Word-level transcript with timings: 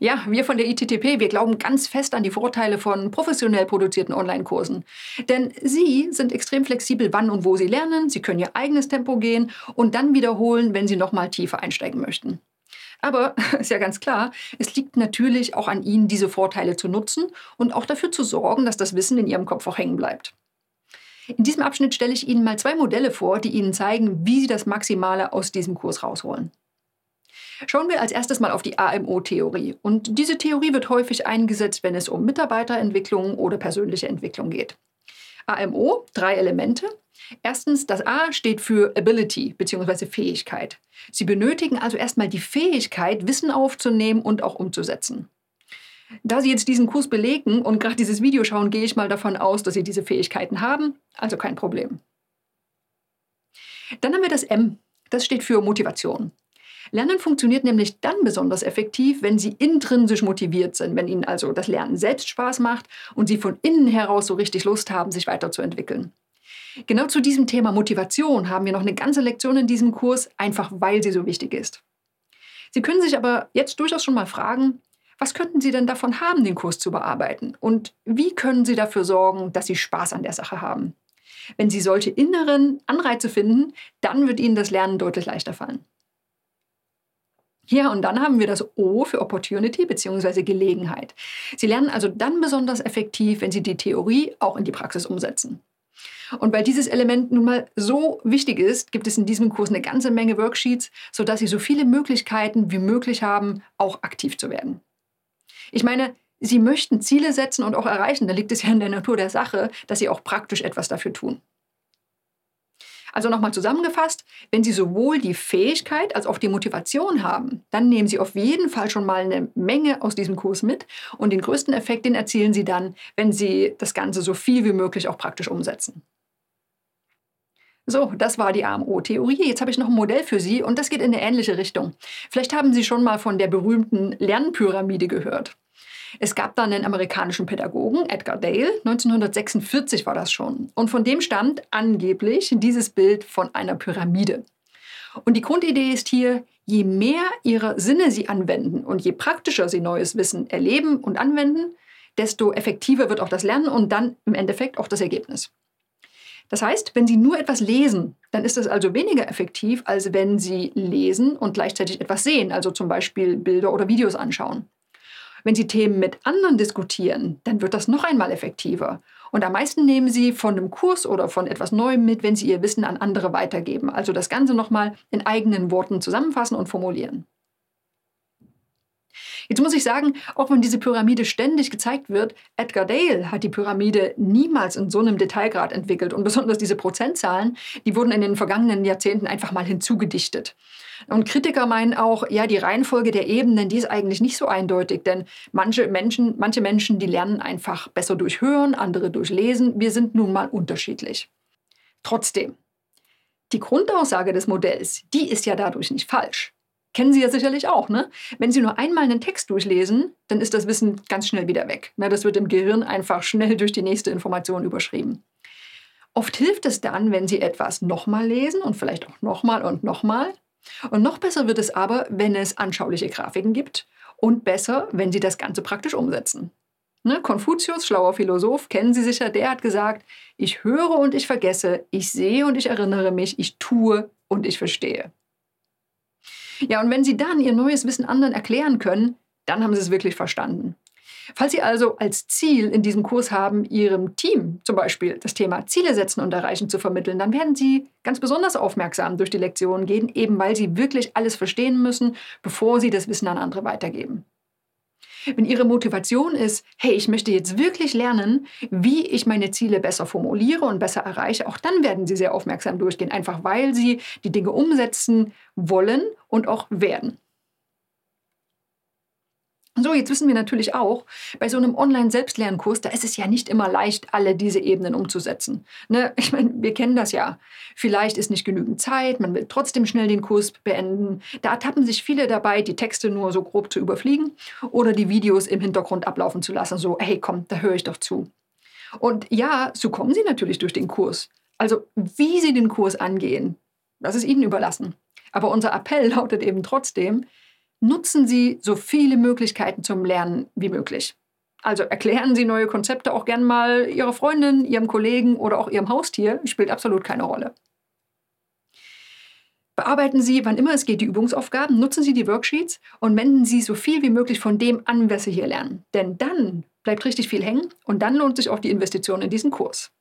Ja, 0.00 0.24
wir 0.28 0.44
von 0.44 0.56
der 0.56 0.68
ITTP, 0.68 1.20
wir 1.20 1.28
glauben 1.28 1.58
ganz 1.58 1.88
fest 1.88 2.14
an 2.14 2.22
die 2.22 2.30
Vorteile 2.30 2.78
von 2.78 3.10
professionell 3.10 3.66
produzierten 3.66 4.14
Online-Kursen. 4.14 4.84
Denn 5.28 5.52
sie 5.62 6.08
sind 6.10 6.32
extrem 6.32 6.64
flexibel, 6.64 7.12
wann 7.12 7.30
und 7.30 7.44
wo 7.44 7.56
sie 7.56 7.66
lernen, 7.66 8.08
sie 8.08 8.22
können 8.22 8.40
ihr 8.40 8.54
eigenes 8.54 8.88
Tempo 8.88 9.16
gehen 9.16 9.50
und 9.74 9.94
dann 9.94 10.14
wiederholen, 10.14 10.74
wenn 10.74 10.88
sie 10.88 10.96
nochmal 10.96 11.30
tiefer 11.30 11.62
einsteigen 11.62 12.00
möchten. 12.00 12.40
Aber 13.00 13.34
ist 13.58 13.70
ja 13.70 13.78
ganz 13.78 14.00
klar, 14.00 14.32
es 14.58 14.74
liegt 14.74 14.96
natürlich 14.96 15.54
auch 15.54 15.68
an 15.68 15.82
Ihnen, 15.82 16.08
diese 16.08 16.28
Vorteile 16.28 16.76
zu 16.76 16.88
nutzen 16.88 17.26
und 17.56 17.72
auch 17.72 17.86
dafür 17.86 18.10
zu 18.10 18.24
sorgen, 18.24 18.66
dass 18.66 18.76
das 18.76 18.94
Wissen 18.94 19.18
in 19.18 19.26
Ihrem 19.26 19.46
Kopf 19.46 19.66
auch 19.66 19.78
hängen 19.78 19.96
bleibt. 19.96 20.34
In 21.36 21.44
diesem 21.44 21.62
Abschnitt 21.62 21.94
stelle 21.94 22.12
ich 22.12 22.26
Ihnen 22.26 22.42
mal 22.42 22.58
zwei 22.58 22.74
Modelle 22.74 23.10
vor, 23.10 23.38
die 23.38 23.50
Ihnen 23.50 23.74
zeigen, 23.74 24.26
wie 24.26 24.40
Sie 24.40 24.46
das 24.46 24.66
Maximale 24.66 25.32
aus 25.32 25.52
diesem 25.52 25.74
Kurs 25.74 26.02
rausholen. 26.02 26.50
Schauen 27.66 27.88
wir 27.88 28.00
als 28.00 28.12
erstes 28.12 28.40
mal 28.40 28.52
auf 28.52 28.62
die 28.62 28.78
AMO-Theorie. 28.78 29.76
Und 29.82 30.18
diese 30.18 30.38
Theorie 30.38 30.72
wird 30.72 30.88
häufig 30.88 31.26
eingesetzt, 31.26 31.82
wenn 31.82 31.94
es 31.94 32.08
um 32.08 32.24
Mitarbeiterentwicklung 32.24 33.34
oder 33.36 33.56
persönliche 33.56 34.08
Entwicklung 34.08 34.50
geht. 34.50 34.76
AMO, 35.46 36.06
drei 36.14 36.34
Elemente. 36.34 36.86
Erstens, 37.42 37.86
das 37.86 38.06
A 38.06 38.32
steht 38.32 38.60
für 38.60 38.94
Ability 38.96 39.54
bzw. 39.54 40.06
Fähigkeit. 40.06 40.78
Sie 41.10 41.24
benötigen 41.24 41.78
also 41.78 41.96
erstmal 41.96 42.28
die 42.28 42.38
Fähigkeit, 42.38 43.26
Wissen 43.26 43.50
aufzunehmen 43.50 44.22
und 44.22 44.42
auch 44.42 44.54
umzusetzen. 44.54 45.28
Da 46.22 46.40
Sie 46.40 46.50
jetzt 46.50 46.68
diesen 46.68 46.86
Kurs 46.86 47.08
belegen 47.08 47.62
und 47.62 47.80
gerade 47.80 47.96
dieses 47.96 48.22
Video 48.22 48.44
schauen, 48.44 48.70
gehe 48.70 48.84
ich 48.84 48.96
mal 48.96 49.08
davon 49.08 49.36
aus, 49.36 49.62
dass 49.62 49.74
Sie 49.74 49.82
diese 49.82 50.02
Fähigkeiten 50.02 50.60
haben, 50.60 50.98
also 51.14 51.36
kein 51.36 51.54
Problem. 51.54 52.00
Dann 54.00 54.14
haben 54.14 54.22
wir 54.22 54.30
das 54.30 54.42
M, 54.42 54.78
das 55.10 55.24
steht 55.24 55.42
für 55.42 55.60
Motivation. 55.60 56.32
Lernen 56.90 57.18
funktioniert 57.18 57.64
nämlich 57.64 58.00
dann 58.00 58.16
besonders 58.22 58.62
effektiv, 58.62 59.22
wenn 59.22 59.38
Sie 59.38 59.54
intrinsisch 59.58 60.22
motiviert 60.22 60.76
sind, 60.76 60.96
wenn 60.96 61.08
Ihnen 61.08 61.24
also 61.24 61.52
das 61.52 61.68
Lernen 61.68 61.96
selbst 61.96 62.28
Spaß 62.28 62.60
macht 62.60 62.86
und 63.14 63.26
Sie 63.28 63.38
von 63.38 63.58
innen 63.62 63.88
heraus 63.88 64.26
so 64.26 64.34
richtig 64.34 64.64
Lust 64.64 64.90
haben, 64.90 65.12
sich 65.12 65.26
weiterzuentwickeln. 65.26 66.12
Genau 66.86 67.06
zu 67.06 67.20
diesem 67.20 67.46
Thema 67.46 67.72
Motivation 67.72 68.48
haben 68.48 68.64
wir 68.64 68.72
noch 68.72 68.80
eine 68.80 68.94
ganze 68.94 69.20
Lektion 69.20 69.56
in 69.56 69.66
diesem 69.66 69.92
Kurs, 69.92 70.30
einfach 70.36 70.70
weil 70.72 71.02
sie 71.02 71.12
so 71.12 71.26
wichtig 71.26 71.54
ist. 71.54 71.82
Sie 72.70 72.82
können 72.82 73.02
sich 73.02 73.16
aber 73.16 73.48
jetzt 73.52 73.80
durchaus 73.80 74.04
schon 74.04 74.14
mal 74.14 74.26
fragen, 74.26 74.80
was 75.18 75.34
könnten 75.34 75.60
Sie 75.60 75.72
denn 75.72 75.86
davon 75.86 76.20
haben, 76.20 76.44
den 76.44 76.54
Kurs 76.54 76.78
zu 76.78 76.92
bearbeiten? 76.92 77.56
Und 77.58 77.94
wie 78.04 78.34
können 78.34 78.64
Sie 78.64 78.76
dafür 78.76 79.04
sorgen, 79.04 79.52
dass 79.52 79.66
Sie 79.66 79.74
Spaß 79.74 80.12
an 80.12 80.22
der 80.22 80.32
Sache 80.32 80.60
haben? 80.60 80.94
Wenn 81.56 81.70
Sie 81.70 81.80
solche 81.80 82.10
inneren 82.10 82.80
Anreize 82.86 83.28
finden, 83.28 83.72
dann 84.00 84.28
wird 84.28 84.38
Ihnen 84.38 84.54
das 84.54 84.70
Lernen 84.70 84.98
deutlich 84.98 85.26
leichter 85.26 85.54
fallen. 85.54 85.84
Ja, 87.70 87.92
und 87.92 88.00
dann 88.00 88.20
haben 88.20 88.40
wir 88.40 88.46
das 88.46 88.66
O 88.76 89.04
für 89.04 89.20
Opportunity 89.20 89.84
bzw. 89.84 90.42
Gelegenheit. 90.42 91.14
Sie 91.56 91.66
lernen 91.66 91.90
also 91.90 92.08
dann 92.08 92.40
besonders 92.40 92.80
effektiv, 92.80 93.42
wenn 93.42 93.52
Sie 93.52 93.62
die 93.62 93.76
Theorie 93.76 94.34
auch 94.38 94.56
in 94.56 94.64
die 94.64 94.72
Praxis 94.72 95.04
umsetzen. 95.04 95.60
Und 96.38 96.52
weil 96.52 96.64
dieses 96.64 96.86
Element 96.86 97.30
nun 97.30 97.44
mal 97.44 97.66
so 97.76 98.20
wichtig 98.24 98.58
ist, 98.58 98.90
gibt 98.90 99.06
es 99.06 99.18
in 99.18 99.26
diesem 99.26 99.50
Kurs 99.50 99.68
eine 99.68 99.82
ganze 99.82 100.10
Menge 100.10 100.38
Worksheets, 100.38 100.90
sodass 101.12 101.40
Sie 101.40 101.46
so 101.46 101.58
viele 101.58 101.84
Möglichkeiten 101.84 102.70
wie 102.70 102.78
möglich 102.78 103.22
haben, 103.22 103.62
auch 103.76 104.02
aktiv 104.02 104.38
zu 104.38 104.48
werden. 104.48 104.80
Ich 105.70 105.84
meine, 105.84 106.14
Sie 106.40 106.58
möchten 106.58 107.02
Ziele 107.02 107.34
setzen 107.34 107.64
und 107.64 107.74
auch 107.74 107.86
erreichen, 107.86 108.28
da 108.28 108.34
liegt 108.34 108.52
es 108.52 108.62
ja 108.62 108.70
in 108.70 108.80
der 108.80 108.88
Natur 108.88 109.16
der 109.16 109.28
Sache, 109.28 109.70
dass 109.86 109.98
Sie 109.98 110.08
auch 110.08 110.24
praktisch 110.24 110.62
etwas 110.62 110.88
dafür 110.88 111.12
tun. 111.12 111.42
Also 113.18 113.30
nochmal 113.30 113.52
zusammengefasst, 113.52 114.24
wenn 114.52 114.62
Sie 114.62 114.70
sowohl 114.70 115.18
die 115.18 115.34
Fähigkeit 115.34 116.14
als 116.14 116.24
auch 116.24 116.38
die 116.38 116.48
Motivation 116.48 117.24
haben, 117.24 117.64
dann 117.72 117.88
nehmen 117.88 118.06
Sie 118.06 118.20
auf 118.20 118.36
jeden 118.36 118.68
Fall 118.68 118.90
schon 118.90 119.04
mal 119.04 119.24
eine 119.24 119.48
Menge 119.56 120.02
aus 120.02 120.14
diesem 120.14 120.36
Kurs 120.36 120.62
mit 120.62 120.86
und 121.16 121.30
den 121.30 121.40
größten 121.40 121.74
Effekt, 121.74 122.04
den 122.04 122.14
erzielen 122.14 122.52
Sie 122.52 122.64
dann, 122.64 122.94
wenn 123.16 123.32
Sie 123.32 123.74
das 123.76 123.92
Ganze 123.92 124.22
so 124.22 124.34
viel 124.34 124.64
wie 124.64 124.72
möglich 124.72 125.08
auch 125.08 125.18
praktisch 125.18 125.48
umsetzen. 125.48 126.02
So, 127.86 128.12
das 128.16 128.38
war 128.38 128.52
die 128.52 128.64
AMO-Theorie. 128.64 129.48
Jetzt 129.48 129.62
habe 129.62 129.72
ich 129.72 129.78
noch 129.78 129.88
ein 129.88 129.94
Modell 129.94 130.22
für 130.22 130.38
Sie 130.38 130.62
und 130.62 130.78
das 130.78 130.88
geht 130.88 131.02
in 131.02 131.12
eine 131.12 131.20
ähnliche 131.20 131.58
Richtung. 131.58 131.94
Vielleicht 132.30 132.54
haben 132.54 132.72
Sie 132.72 132.84
schon 132.84 133.02
mal 133.02 133.18
von 133.18 133.36
der 133.38 133.48
berühmten 133.48 134.14
Lernpyramide 134.20 135.08
gehört. 135.08 135.57
Es 136.18 136.34
gab 136.34 136.56
dann 136.56 136.72
einen 136.72 136.84
amerikanischen 136.84 137.46
Pädagogen, 137.46 138.08
Edgar 138.08 138.36
Dale, 138.36 138.70
1946 138.84 140.06
war 140.06 140.14
das 140.14 140.32
schon. 140.32 140.70
Und 140.74 140.88
von 140.88 141.04
dem 141.04 141.20
stammt 141.20 141.62
angeblich 141.70 142.54
dieses 142.54 142.90
Bild 142.90 143.24
von 143.24 143.54
einer 143.54 143.74
Pyramide. 143.74 144.44
Und 145.24 145.34
die 145.34 145.42
Grundidee 145.42 145.90
ist 145.90 146.08
hier, 146.08 146.44
je 146.64 146.84
mehr 146.84 147.22
ihre 147.42 147.80
Sinne 147.80 148.10
sie 148.10 148.28
anwenden 148.28 148.84
und 148.84 149.00
je 149.02 149.12
praktischer 149.12 149.68
sie 149.68 149.80
neues 149.80 150.16
Wissen 150.16 150.48
erleben 150.50 150.98
und 150.98 151.18
anwenden, 151.18 151.74
desto 152.18 152.52
effektiver 152.52 153.08
wird 153.08 153.20
auch 153.20 153.28
das 153.28 153.42
Lernen 153.42 153.68
und 153.68 153.90
dann 153.90 154.16
im 154.26 154.34
Endeffekt 154.34 154.78
auch 154.78 154.88
das 154.88 155.00
Ergebnis. 155.00 155.50
Das 156.48 156.62
heißt, 156.62 156.92
wenn 156.94 157.06
Sie 157.06 157.16
nur 157.16 157.38
etwas 157.38 157.60
lesen, 157.60 158.16
dann 158.30 158.44
ist 158.44 158.56
das 158.56 158.66
also 158.66 158.94
weniger 158.94 159.28
effektiv, 159.28 159.82
als 159.84 160.12
wenn 160.14 160.38
Sie 160.38 160.72
lesen 160.74 161.36
und 161.36 161.52
gleichzeitig 161.54 162.00
etwas 162.00 162.24
sehen, 162.24 162.52
also 162.52 162.70
zum 162.70 162.88
Beispiel 162.88 163.36
Bilder 163.36 163.72
oder 163.72 163.88
Videos 163.88 164.14
anschauen. 164.14 164.64
Wenn 165.44 165.54
Sie 165.54 165.66
Themen 165.66 165.98
mit 165.98 166.18
anderen 166.24 166.58
diskutieren, 166.58 167.40
dann 167.44 167.60
wird 167.60 167.74
das 167.74 167.88
noch 167.88 168.04
einmal 168.04 168.30
effektiver. 168.30 169.00
Und 169.30 169.44
am 169.44 169.52
meisten 169.52 169.84
nehmen 169.84 170.08
Sie 170.08 170.32
von 170.32 170.56
einem 170.56 170.70
Kurs 170.70 171.06
oder 171.06 171.28
von 171.28 171.46
etwas 171.46 171.72
Neuem 171.72 172.04
mit, 172.04 172.22
wenn 172.22 172.36
Sie 172.36 172.48
Ihr 172.48 172.62
Wissen 172.62 172.84
an 172.84 172.96
andere 172.96 173.32
weitergeben. 173.32 173.90
Also 173.90 174.12
das 174.12 174.28
Ganze 174.28 174.54
nochmal 174.54 174.94
in 175.10 175.26
eigenen 175.26 175.70
Worten 175.70 176.00
zusammenfassen 176.00 176.56
und 176.56 176.68
formulieren. 176.68 177.26
Jetzt 179.48 179.62
muss 179.62 179.72
ich 179.72 179.82
sagen, 179.82 180.14
auch 180.34 180.50
wenn 180.50 180.60
diese 180.60 180.78
Pyramide 180.78 181.24
ständig 181.24 181.70
gezeigt 181.70 182.10
wird, 182.10 182.34
Edgar 182.56 182.84
Dale 182.84 183.30
hat 183.30 183.42
die 183.42 183.48
Pyramide 183.48 184.14
niemals 184.18 184.76
in 184.76 184.90
so 184.90 184.98
einem 184.98 185.16
Detailgrad 185.16 185.72
entwickelt. 185.72 186.12
Und 186.12 186.22
besonders 186.22 186.58
diese 186.58 186.76
Prozentzahlen, 186.76 187.56
die 187.86 187.96
wurden 187.96 188.12
in 188.12 188.20
den 188.20 188.36
vergangenen 188.36 188.84
Jahrzehnten 188.84 189.26
einfach 189.26 189.52
mal 189.52 189.64
hinzugedichtet. 189.64 190.54
Und 191.06 191.28
Kritiker 191.28 191.66
meinen 191.66 191.94
auch, 191.94 192.24
ja, 192.30 192.46
die 192.46 192.58
Reihenfolge 192.58 193.10
der 193.10 193.28
Ebenen, 193.28 193.68
die 193.68 193.78
ist 193.78 193.90
eigentlich 193.90 194.20
nicht 194.20 194.36
so 194.36 194.46
eindeutig, 194.46 195.02
denn 195.04 195.24
manche 195.52 195.86
Menschen, 195.88 196.34
manche 196.38 196.60
Menschen, 196.60 196.98
die 196.98 197.06
lernen 197.06 197.40
einfach 197.40 197.88
besser 197.88 198.16
durch 198.16 198.40
Hören, 198.40 198.74
andere 198.74 199.10
durch 199.10 199.30
Lesen. 199.30 199.78
Wir 199.78 199.90
sind 199.90 200.14
nun 200.14 200.32
mal 200.32 200.48
unterschiedlich. 200.48 201.30
Trotzdem, 202.02 202.56
die 203.52 203.60
Grundaussage 203.60 204.32
des 204.32 204.46
Modells, 204.46 205.04
die 205.14 205.30
ist 205.30 205.46
ja 205.46 205.56
dadurch 205.56 205.90
nicht 205.90 206.10
falsch. 206.10 206.52
Kennen 206.94 207.12
Sie 207.12 207.22
ja 207.22 207.30
sicherlich 207.30 207.68
auch, 207.68 207.88
ne? 207.88 208.10
Wenn 208.38 208.50
Sie 208.50 208.60
nur 208.60 208.78
einmal 208.78 209.04
einen 209.04 209.20
Text 209.20 209.50
durchlesen, 209.50 210.14
dann 210.26 210.40
ist 210.40 210.54
das 210.54 210.66
Wissen 210.66 211.00
ganz 211.08 211.28
schnell 211.28 211.46
wieder 211.46 211.68
weg. 211.68 211.92
Ne? 211.96 212.08
Das 212.08 212.24
wird 212.24 212.36
im 212.36 212.48
Gehirn 212.48 212.82
einfach 212.82 213.22
schnell 213.22 213.56
durch 213.56 213.72
die 213.72 213.82
nächste 213.82 214.10
Information 214.10 214.64
überschrieben. 214.64 215.22
Oft 216.14 216.36
hilft 216.36 216.66
es 216.66 216.80
dann, 216.80 217.12
wenn 217.12 217.28
Sie 217.28 217.40
etwas 217.40 217.82
nochmal 217.82 218.26
lesen 218.26 218.62
und 218.62 218.74
vielleicht 218.74 219.06
auch 219.06 219.22
nochmal 219.22 219.64
und 219.64 219.84
nochmal, 219.84 220.32
und 220.90 221.02
noch 221.02 221.18
besser 221.18 221.46
wird 221.46 221.58
es 221.58 221.74
aber, 221.74 222.06
wenn 222.10 222.34
es 222.34 222.58
anschauliche 222.58 223.08
Grafiken 223.08 223.52
gibt 223.52 223.86
und 224.16 224.44
besser, 224.44 224.88
wenn 224.92 225.12
Sie 225.12 225.20
das 225.20 225.38
Ganze 225.38 225.62
praktisch 225.62 225.94
umsetzen. 225.94 226.50
Ne? 227.04 227.20
Konfuzius, 227.22 227.86
schlauer 227.86 228.14
Philosoph, 228.14 228.68
kennen 228.68 228.92
Sie 228.92 229.02
sicher, 229.02 229.30
der 229.30 229.50
hat 229.50 229.62
gesagt, 229.62 230.04
ich 230.36 230.64
höre 230.64 230.98
und 230.98 231.14
ich 231.14 231.26
vergesse, 231.26 231.86
ich 231.90 232.10
sehe 232.10 232.46
und 232.46 232.56
ich 232.56 232.68
erinnere 232.68 233.12
mich, 233.12 233.38
ich 233.38 233.58
tue 233.58 234.10
und 234.28 234.46
ich 234.46 234.58
verstehe. 234.58 235.12
Ja, 236.60 236.80
und 236.80 236.90
wenn 236.90 237.04
Sie 237.04 237.16
dann 237.16 237.40
Ihr 237.40 237.52
neues 237.52 237.86
Wissen 237.86 238.04
anderen 238.04 238.34
erklären 238.34 238.78
können, 238.78 239.16
dann 239.46 239.62
haben 239.62 239.74
Sie 239.74 239.80
es 239.80 239.90
wirklich 239.90 240.16
verstanden. 240.16 240.74
Falls 241.34 241.52
Sie 241.52 241.62
also 241.62 241.96
als 241.96 242.26
Ziel 242.26 242.68
in 242.68 242.82
diesem 242.82 243.02
Kurs 243.02 243.30
haben, 243.30 243.64
Ihrem 243.64 244.16
Team 244.16 244.60
zum 244.64 244.76
Beispiel 244.76 245.18
das 245.18 245.34
Thema 245.34 245.66
Ziele 245.66 245.94
setzen 245.94 246.20
und 246.20 246.32
erreichen 246.32 246.68
zu 246.68 246.78
vermitteln, 246.78 247.18
dann 247.18 247.32
werden 247.32 247.54
Sie 247.54 247.88
ganz 248.02 248.20
besonders 248.20 248.56
aufmerksam 248.56 249.16
durch 249.16 249.30
die 249.30 249.38
Lektionen 249.38 249.86
gehen, 249.86 250.10
eben 250.14 250.38
weil 250.38 250.56
Sie 250.56 250.76
wirklich 250.76 251.16
alles 251.16 251.36
verstehen 251.36 251.82
müssen, 251.82 252.16
bevor 252.42 252.80
Sie 252.80 252.90
das 252.90 253.08
Wissen 253.08 253.28
an 253.28 253.38
andere 253.38 253.64
weitergeben. 253.64 254.24
Wenn 255.36 255.44
Ihre 255.44 255.64
Motivation 255.64 256.34
ist, 256.34 256.64
hey, 256.78 256.92
ich 256.92 257.08
möchte 257.08 257.30
jetzt 257.30 257.58
wirklich 257.58 257.94
lernen, 257.94 258.46
wie 258.70 259.06
ich 259.06 259.26
meine 259.26 259.50
Ziele 259.50 259.80
besser 259.80 260.06
formuliere 260.06 260.64
und 260.64 260.78
besser 260.78 261.02
erreiche, 261.02 261.46
auch 261.46 261.58
dann 261.58 261.82
werden 261.82 262.06
Sie 262.06 262.16
sehr 262.16 262.34
aufmerksam 262.34 262.78
durchgehen, 262.78 263.10
einfach 263.10 263.44
weil 263.44 263.74
Sie 263.74 264.00
die 264.24 264.32
Dinge 264.32 264.52
umsetzen 264.52 265.32
wollen 265.56 266.02
und 266.28 266.48
auch 266.48 266.66
werden. 266.70 267.18
So, 269.82 269.94
jetzt 269.94 270.10
wissen 270.10 270.28
wir 270.28 270.34
natürlich 270.34 270.74
auch, 270.74 271.04
bei 271.38 271.48
so 271.48 271.56
einem 271.56 271.74
Online-Selbstlernkurs, 271.74 272.80
da 272.80 272.90
ist 272.90 273.04
es 273.04 273.16
ja 273.16 273.26
nicht 273.26 273.48
immer 273.48 273.68
leicht, 273.68 274.12
alle 274.12 274.34
diese 274.34 274.60
Ebenen 274.60 274.94
umzusetzen. 274.94 275.64
Ne? 275.88 276.12
Ich 276.28 276.32
meine, 276.32 276.50
wir 276.56 276.74
kennen 276.74 276.94
das 276.96 277.12
ja. 277.12 277.38
Vielleicht 277.74 278.18
ist 278.18 278.30
nicht 278.30 278.44
genügend 278.44 278.80
Zeit, 278.80 279.18
man 279.18 279.34
will 279.34 279.46
trotzdem 279.48 279.86
schnell 279.86 280.08
den 280.08 280.20
Kurs 280.20 280.50
beenden. 280.50 281.22
Da 281.42 281.52
ertappen 281.52 281.86
sich 281.86 282.02
viele 282.02 282.26
dabei, 282.26 282.60
die 282.60 282.76
Texte 282.76 283.08
nur 283.08 283.32
so 283.32 283.42
grob 283.42 283.72
zu 283.72 283.78
überfliegen 283.78 284.32
oder 284.70 284.92
die 284.92 285.08
Videos 285.08 285.46
im 285.46 285.60
Hintergrund 285.60 286.06
ablaufen 286.06 286.42
zu 286.42 286.52
lassen. 286.52 286.76
So, 286.76 286.98
hey, 287.00 287.18
komm, 287.18 287.46
da 287.48 287.60
höre 287.60 287.74
ich 287.74 287.84
doch 287.84 287.96
zu. 287.96 288.30
Und 288.98 289.26
ja, 289.30 289.70
so 289.74 289.90
kommen 289.90 290.14
sie 290.14 290.22
natürlich 290.24 290.58
durch 290.58 290.72
den 290.72 290.88
Kurs. 290.88 291.28
Also, 291.56 291.86
wie 291.94 292.40
sie 292.40 292.52
den 292.52 292.68
Kurs 292.68 292.96
angehen, 292.96 293.56
das 294.00 294.14
ist 294.14 294.24
ihnen 294.24 294.42
überlassen. 294.42 294.94
Aber 295.32 295.50
unser 295.50 295.72
Appell 295.72 296.08
lautet 296.14 296.42
eben 296.42 296.62
trotzdem, 296.62 297.26
Nutzen 297.80 298.26
Sie 298.26 298.58
so 298.60 298.76
viele 298.76 299.16
Möglichkeiten 299.16 299.84
zum 299.84 300.04
Lernen 300.04 300.48
wie 300.54 300.68
möglich. 300.68 301.14
Also 301.62 301.84
erklären 301.84 302.34
Sie 302.34 302.44
neue 302.44 302.66
Konzepte 302.66 303.12
auch 303.12 303.24
gern 303.24 303.44
mal 303.44 303.88
Ihrer 303.88 304.12
Freundin, 304.12 304.64
Ihrem 304.64 304.86
Kollegen 304.86 305.36
oder 305.36 305.58
auch 305.58 305.68
Ihrem 305.68 305.88
Haustier. 305.88 306.40
Spielt 306.44 306.70
absolut 306.70 307.04
keine 307.04 307.24
Rolle. 307.24 307.54
Bearbeiten 309.76 310.20
Sie, 310.20 310.44
wann 310.44 310.58
immer 310.58 310.74
es 310.74 310.86
geht, 310.86 311.00
die 311.00 311.04
Übungsaufgaben, 311.04 311.78
nutzen 311.78 312.02
Sie 312.02 312.12
die 312.12 312.26
Worksheets 312.26 312.80
und 312.98 313.16
wenden 313.16 313.44
Sie 313.44 313.62
so 313.62 313.76
viel 313.76 314.02
wie 314.02 314.10
möglich 314.10 314.40
von 314.40 314.58
dem 314.58 314.82
an, 314.86 315.08
was 315.08 315.22
Sie 315.22 315.30
hier 315.30 315.46
lernen. 315.46 315.84
Denn 315.94 316.18
dann 316.18 316.64
bleibt 316.82 317.04
richtig 317.04 317.28
viel 317.28 317.44
hängen 317.44 317.68
und 317.84 318.00
dann 318.00 318.16
lohnt 318.16 318.36
sich 318.36 318.48
auch 318.48 318.58
die 318.58 318.70
Investition 318.70 319.22
in 319.22 319.30
diesen 319.30 319.52
Kurs. 319.52 319.92